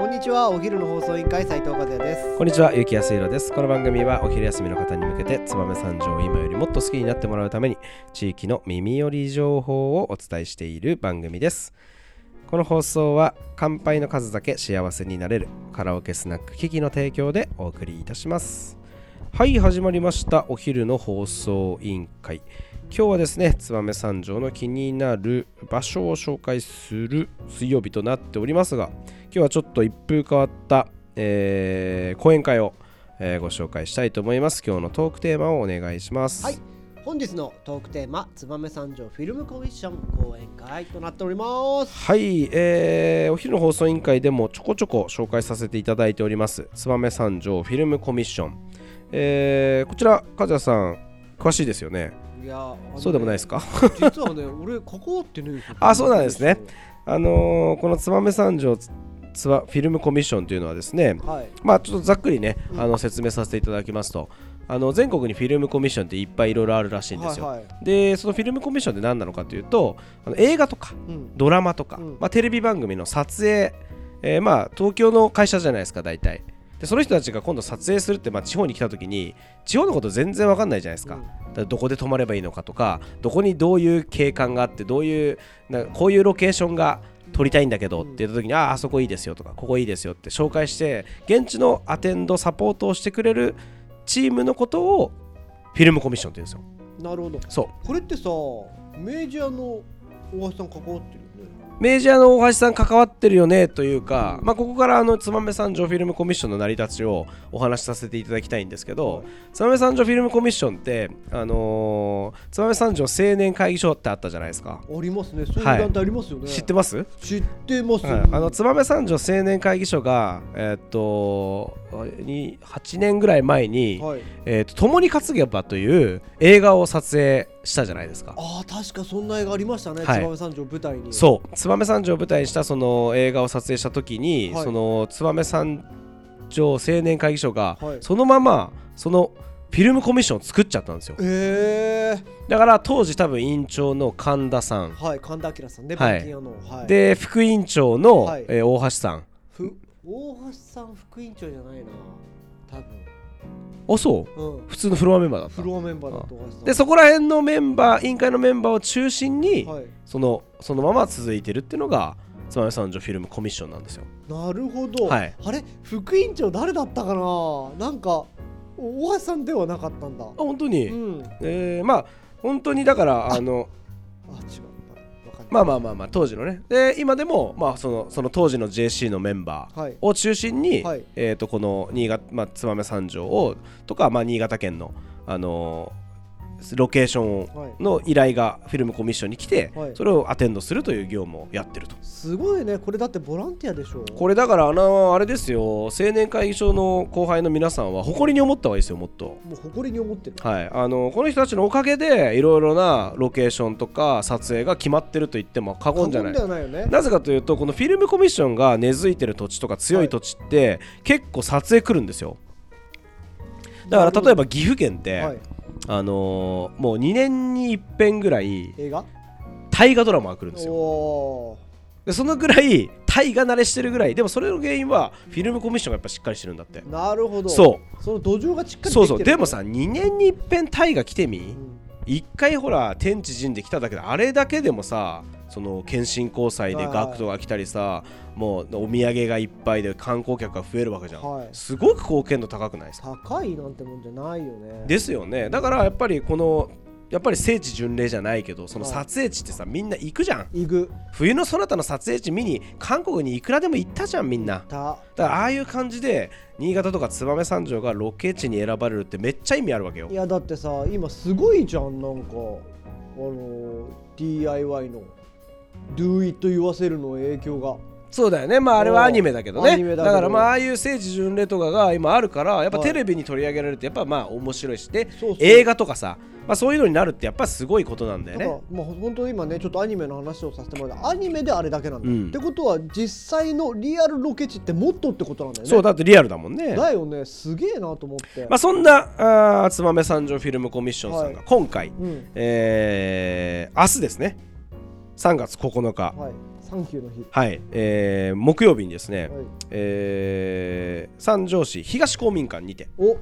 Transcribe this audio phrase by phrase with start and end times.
[0.00, 3.52] こんにちはお昼の放送委員会斉藤和也ですこんにちは、ゆきやすいろです。
[3.52, 7.76] この番組はお昼休みの方に向けて、燕三条を今よりもっと好きになってもらうために、
[8.14, 11.74] 地域の耳寄り情報をお伝えしている番組です。
[12.46, 18.78] この放送は、乾杯の数だけ幸せになれるカラオケスナックキキの提供でお送りいたします。
[19.34, 20.46] はい、始まりました。
[20.48, 22.40] お昼の放送委員会。
[22.84, 28.88] 今日はですね、燕三条の気になる場所を紹介する水曜日となっておりますが、
[29.32, 32.72] 今日はちょっと一風変わった、えー講演会を、
[33.18, 34.62] えーご紹介したいと思います。
[34.66, 36.44] 今日のトークテーマをお願いします。
[36.44, 36.58] はい。
[37.04, 42.06] 本日のトークテーマ燕三条フィルムコミッション講演会となっております。
[42.06, 46.68] はい、えーお昼の放送委員会でもちょこちょこ紹介させていただいております。
[46.74, 48.58] 燕三条フィルムコミッション、
[49.12, 50.98] えーこちら和也さん
[51.38, 52.12] 詳しいですよね。
[52.42, 53.62] いやねそうでもないですか？
[54.00, 56.58] 実はね俺関わってね あそうなんですね。
[57.06, 58.76] あのーこの燕三条
[59.32, 61.48] つつわフィルムコミッションというのはですねはい。
[61.62, 62.80] まあちょっとざっくりね、うん。
[62.80, 64.28] あの説明させていただきますと
[64.68, 67.84] あの全国にフィルムコミッションっていっぱいいろいろあるらしいんですよ、はいはい。
[67.84, 71.36] でそのフィルムコミッションって何なのかというとあの映画とかうん。
[71.36, 72.16] ドラマとか、うん。
[72.20, 73.74] まあ、テレビ番組の撮影、
[74.22, 76.42] えーまあ東京の会社じゃないですか大体。
[76.78, 79.34] でその人たちが今度撮影するって、まあ、地方に来た時に
[79.66, 81.52] 地方のこと全然わかんないじゃないですか,、うん。
[81.52, 87.00] だどこで泊まればいいのかとかどこにどういう景観があってどういうなこういうロケーションが
[87.32, 93.54] 撮りたいんだけどって言った時に、あああそこいいですよとかここいいですよって紹介して現地のアテンドサポートをしてくれる
[94.06, 95.12] チームのことを
[95.74, 97.10] フィルムコミッションって言うんですよ。
[97.10, 97.40] なるほど。
[97.48, 97.86] そう。
[97.86, 98.30] これってさ
[98.98, 99.82] メジャーの
[100.32, 101.19] 大橋さん関わって
[101.80, 114.82] メジャーの大橋さん関わってるよねというか、まあ、ここからあの燕三条フィルムコミッションの成り立ちをお話しさせていただきたいんですけど、燕三条フィルムコミッションって、あのー、燕三条青年会議所ってあったじゃないですか。
[114.86, 115.46] ありますね。
[115.46, 115.78] そういうはい。
[115.78, 121.78] 団体ありますよね、知ってます、知ってます、はい、あの燕三条青年会議所が、えーっと
[122.20, 124.20] に8年ぐらい前に「はい。
[124.44, 128.34] えーっと共に担げば」という映画を撮影したじゃないですか。
[128.36, 130.20] ああ確かそんな映画ありましたね、はい。
[130.20, 131.12] 燕三条舞台に。
[131.12, 131.48] そう。
[131.56, 134.64] 燕三条を舞台にしたその映画を撮影した時に、はい。
[134.64, 135.84] その燕三
[136.48, 137.98] 条青年会議所が、はい。
[138.00, 139.30] そのままその
[139.70, 141.16] フィルムコミッションを作っちゃったんですよ。
[141.20, 146.34] えだから当時多分委員長の神田さん、ー、はい神田明さんねはい。
[146.34, 148.44] はい、で副委員長の、はい。
[148.48, 149.24] えー大橋さん。
[149.52, 149.72] ふ
[150.04, 151.84] 大橋さん副委員長じゃないな。
[152.68, 152.76] 多
[153.88, 154.38] あそう？
[154.38, 154.66] 分うん。
[154.68, 155.62] 普通のフロアメンバーだった。
[155.62, 156.58] フロアメンバーだと大橋さ。
[156.58, 159.84] んでそこら辺のメンバー委員会のメンバーを中心に、はい。
[160.04, 162.16] そのそのまま続いてるっていうのが
[162.50, 164.04] 燕三条フィルムコミッションなんですよ。
[164.28, 165.34] なるほど、はい。
[165.44, 165.64] あれ？
[165.82, 167.86] 副委員長誰だったかな？
[167.86, 168.24] なんか
[168.76, 170.24] 大橋さんではなかったんだ。
[170.24, 171.22] あ本当に、うん。
[171.40, 172.06] えーまあ
[172.42, 173.68] 本当にだからあの
[175.50, 176.62] まあまあまあまあ当時のね。
[176.68, 179.96] で今でもまあそのその当時の JC のメンバーはい。
[180.00, 181.04] を中心に、はい。
[181.16, 183.56] えー、とこの新潟、まあ、燕三条を
[183.86, 184.94] とか、まあ、新潟県の、
[185.26, 185.99] あのー
[186.74, 187.82] ロケーションはい。
[187.82, 189.90] の依頼がフィルムコミッションに来て、はい。
[189.94, 191.96] それをアテンドするという業務をやってると。
[192.02, 192.78] すごいね。
[192.78, 194.04] これだってボランティアでしょ。
[194.16, 195.84] これだからあのあれですよ。
[195.84, 199.24] 青年会議所の後輩の皆さんは誇りに思った方がいいですよもっと。
[199.24, 200.36] もう誇りに思ってる。
[200.40, 206.32] はい、あのこの人たちのおかげでいろいろなロケーションとか撮影が決まってると言っても過言じゃない。
[206.34, 206.90] 過言ではないよね。
[206.90, 212.36] なぜかというとこのフィルムコミッションが根付いてる土地とか強い土地って、結構撮影来るんですよ。
[213.88, 215.38] だから例えば岐阜県って、はい
[215.88, 219.04] あのーもう2年に一遍ぐらい映画？
[219.70, 220.72] 大河ドラマが来るんですよ。
[220.74, 221.58] お
[222.04, 226.80] でそのぐらい大河慣れしてるぐらいでもそれの原因はフィルムコミッションがやっぱしっかりしてるんだって。
[226.80, 227.48] ーなるほど。
[227.48, 228.02] そう。
[228.02, 229.22] その土壌がしっかりそうそう。
[229.22, 231.69] でもさ2年に一遍大河来てみうん
[232.12, 238.02] 一回ほら天地人で来ただけであれだけでもさその謙信交際で学徒が来たりさ
[238.34, 241.48] もうお土産がいっぱいで観光客が増えるわけじゃん、はい。
[241.52, 243.16] すごく貢献度高くないですか？
[243.22, 244.84] 高いなんてもんじゃないよね。
[244.88, 245.50] ですよね。
[245.50, 246.70] だからやっぱりこの
[247.10, 250.46] やっぱり聖地巡礼じゃないけどそのはい撮影地ってさみんな行くじゃん。
[250.52, 254.60] イグ冬のそなたの撮影地見に韓国にいくらでも行ったじゃんみんな。
[254.60, 254.76] た。
[254.76, 260.08] だからああいう感じで新潟とか燕三条がロケ地に選ばれるってめっちゃ意味あるわけよ。
[260.08, 265.02] いやだってさ今すごいじゃんなんかあの DIY の
[265.96, 267.76] Do it 言わせるの影響が
[268.10, 268.58] そうだよね。
[268.60, 269.96] まああれはアニメだけどね。
[269.96, 274.88] だからまあああいう聖地巡礼とかが今あるからやっぱはいテレビに取り上げられるとやっぱまあ面白いし。
[274.88, 275.08] で
[275.38, 278.46] 映画とかさ、まあ、そういうのになるってやっぱすごいことなんだよね。
[278.72, 282.28] まあ本当今ねちょっとアニメの話をさせてもらうとアニメであれだけなんだ、うん。
[282.28, 285.70] ってことは実際のリアルロケ地ってもっとってことなんだよね。
[285.70, 286.74] そうだってリアルだもんね。
[286.74, 287.24] だよね。
[287.24, 292.30] すげえなと思って、まあそんなあー燕三条フィルムコミッションさんがはい今回、うん。
[292.34, 294.36] えー明日ですね。
[295.16, 296.14] 3月9日。
[296.18, 297.26] はいサンキューの日。
[297.30, 299.30] はい、えー木曜日にですね、はい。
[299.70, 302.88] えー三条市東公民館にて。
[302.96, 303.18] お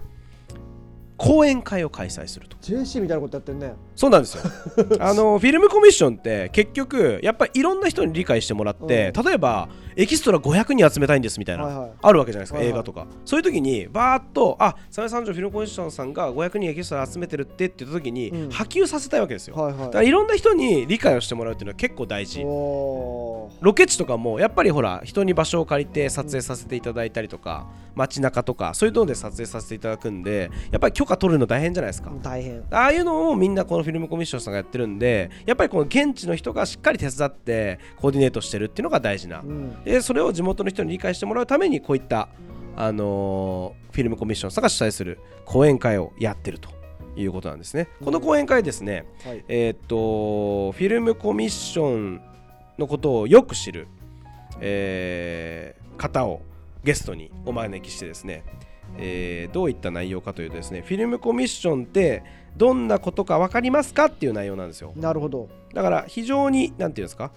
[1.18, 2.56] 講演会を開催すると。
[2.58, 3.74] JC みたいなことやってんね。
[3.96, 4.44] そうなんですよ。
[5.00, 11.90] あのフィルムコミッションって結局やっぱりいろんな人に理解してもらって、例えばエキストラ500人集めたいんですみたいな、はいはい。
[12.00, 12.74] あるわけじゃないですか、はいはい。
[12.74, 13.06] 映画とか。
[13.24, 18.50] そういう時にバーッとあサメ三条フィルムコミッションさんが500人エキストラ集めてるってって言った時に、うん。
[18.50, 22.42] 波及させたいわけですよ、はいだからいろんな人に理解をしてもらうっていうのは結構大事。
[22.42, 32.62] ロケ地とかもやっぱりほら人に場所を借りて撮影させていただいたりとか街中とかそういうので撮影させていただくんでやっぱり許可取るの大変じゃないですか、大変。
[32.70, 39.40] ああいうのをみんなこのフィルムコミッションさんがやってるんでやっぱりこの現地の人がしっかり手伝ってコーディネートしてるっていうのが大事な。
[39.40, 39.82] うん。
[39.84, 42.28] でそれを地元の人に理解してもらうためにこういった、
[42.76, 46.68] あのーフィルムコミッションさんが主催する講演会をやってると
[47.16, 47.88] いうことなんですね。
[48.04, 49.44] この講演会ですね、はい。
[49.48, 52.20] えーっとフィルムコミッション
[52.78, 53.88] のことをよく知る、
[54.60, 56.42] えー方を
[56.84, 58.44] ゲストにお招きしてですね、
[58.96, 62.22] えーどういった内容かというとですねフィルムコミッションって
[62.56, 64.92] どんなことか分かりますかっていう内容なんですよ。
[64.96, 65.48] なるほど。
[65.74, 67.30] だから非常に何て言うんですか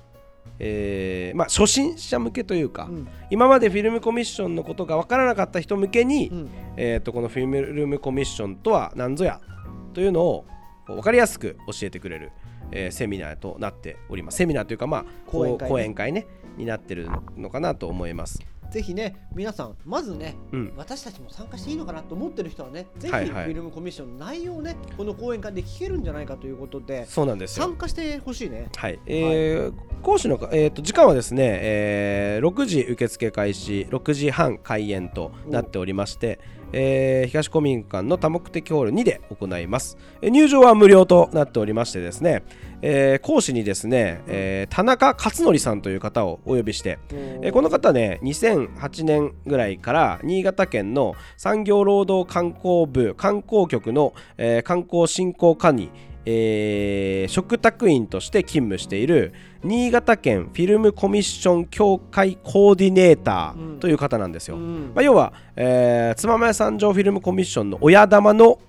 [0.60, 3.08] えーまあ初心者向けというか、うん。
[3.30, 6.50] 今までフィルムコミッションのことが分からなかった人向けに、うん。
[6.78, 9.40] えー、とこのフィルムコミッションとは何ぞや
[9.94, 10.46] というのを
[10.88, 12.32] 分かりやすく教えてくれる、
[12.72, 14.38] えーセミナーとなっております。
[14.38, 16.26] セミナーというかまあ講演講演会ね
[16.58, 18.40] になってるのかなと思います
[18.72, 20.74] ぜひね皆さんまずねうん。
[20.78, 27.66] 私たちも参加していいのかなと思ってる人はねぜひフィルムコミッションの内容をねこの講演会で聞けるんじゃないかということでそうなんですよ。
[27.66, 28.70] 参加してほしいね。
[28.76, 36.40] はい、えー講師のか、えー、と時間はですね、えー6時受付開始6時半開演となっておりまして、
[36.74, 39.98] えー東公民館の多目的ホール2で行います。
[40.22, 42.44] えー入場は無料となっておりましてですね、
[42.82, 55.90] えー講師にですね、えー田中勝則さんという方をお呼びして、えーこの方ね2008年ぐらいから新潟県の産業労働観光部観光局の、えー観光振興課に
[56.26, 59.34] えー嘱託員として勤務している
[59.64, 64.58] 新潟県フィルムコミッション協会コーディネーターという方なんですよ。
[64.58, 64.92] うん。
[64.96, 68.60] まあ、要は、えー、つままや三条フィルムコミッションの親玉の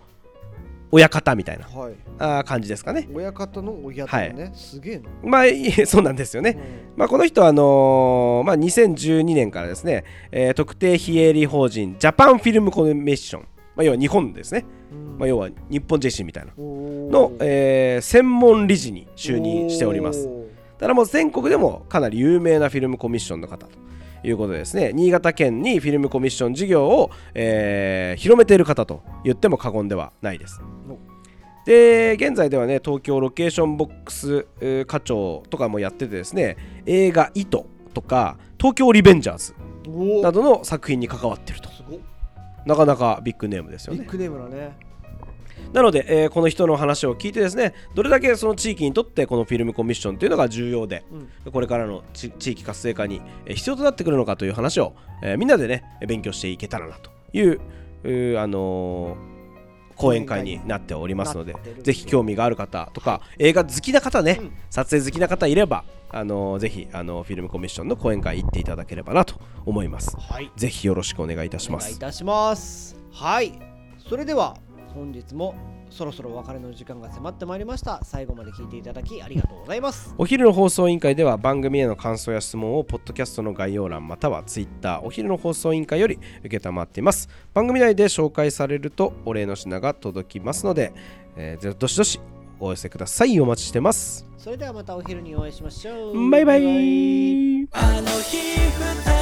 [0.95, 1.95] 親方みたいなはい。
[2.19, 3.09] あー感じですかね。
[3.13, 4.53] 親方の親方ね。
[4.55, 5.09] すげえな。
[5.25, 6.59] まあいいそうなんですよね。
[6.97, 13.47] まあ、この人はあのーまあ、2012年からですね、えー特定非営利法人ジャパンフィルムコミッション、ま
[13.79, 14.82] あ、要は日本ですね、うん
[15.19, 16.53] まあ、要は日本 JC みたいな。
[16.57, 20.27] の、えー専門理事に就任しております。
[20.27, 20.43] おー。
[20.79, 23.79] だからもう全国でもかなり有名なフィルムコミッションの方と
[24.25, 30.61] いうことでですね新潟県にフィルムコミッション事業を、えー広めている方と言っても過言ではないです。
[30.89, 30.99] お。
[31.65, 36.57] で現在ではね東京ロケーションボックスえー課長とかもやっててですね
[36.87, 39.55] 映画「糸」とか「東京リベンジャーズ
[39.87, 40.23] お」ー。
[40.23, 41.69] などの作品に関わっていると
[42.67, 44.01] なかなかビッグネームですよね。
[44.01, 44.77] ビッグネームだね。
[45.73, 51.05] なので、えーこの人の話を聞いてですねどれだけその地域にとってこのフィルムコミッションというのが重要で、
[51.53, 57.61] これからのち地域活性化にえー必要となってくるのかという話を、えーみんなでね勉強していけたらなという
[58.39, 59.32] あのー
[60.03, 64.53] 講演会になっておりますのでぜひ興味がある方とか映画好きな方ね、うん。
[64.71, 70.17] 撮影好きな方いれば、あのーぜひ、あのーフィルムコミッションの講演会行っていただければなと思います。
[70.19, 70.51] はい。
[70.57, 71.85] ぜひよろしくお願いいたしおます。
[71.85, 72.97] 願いいたします。
[73.13, 73.53] はい。
[74.09, 74.57] それでは
[74.95, 75.55] 本日も
[75.91, 78.01] そろそろお別れの時間が迫ってまいりました。
[78.05, 80.15] 最後まで聞いていただきありがとうございます。
[80.19, 87.29] お昼の放送委員会では番組への感想や質問をポッドキャストの概要欄またはツイッターお昼の放送委員会より受けたまっています。
[87.55, 90.93] 番組内で紹介されるとお礼の品が届きますので、
[91.37, 92.21] えー、どしどし
[92.61, 93.41] お寄せください。
[93.41, 94.27] お待ちしてます。
[94.39, 96.31] それではまたお昼にお会いしましょう。
[96.31, 97.69] バイバイ。
[97.73, 99.22] あ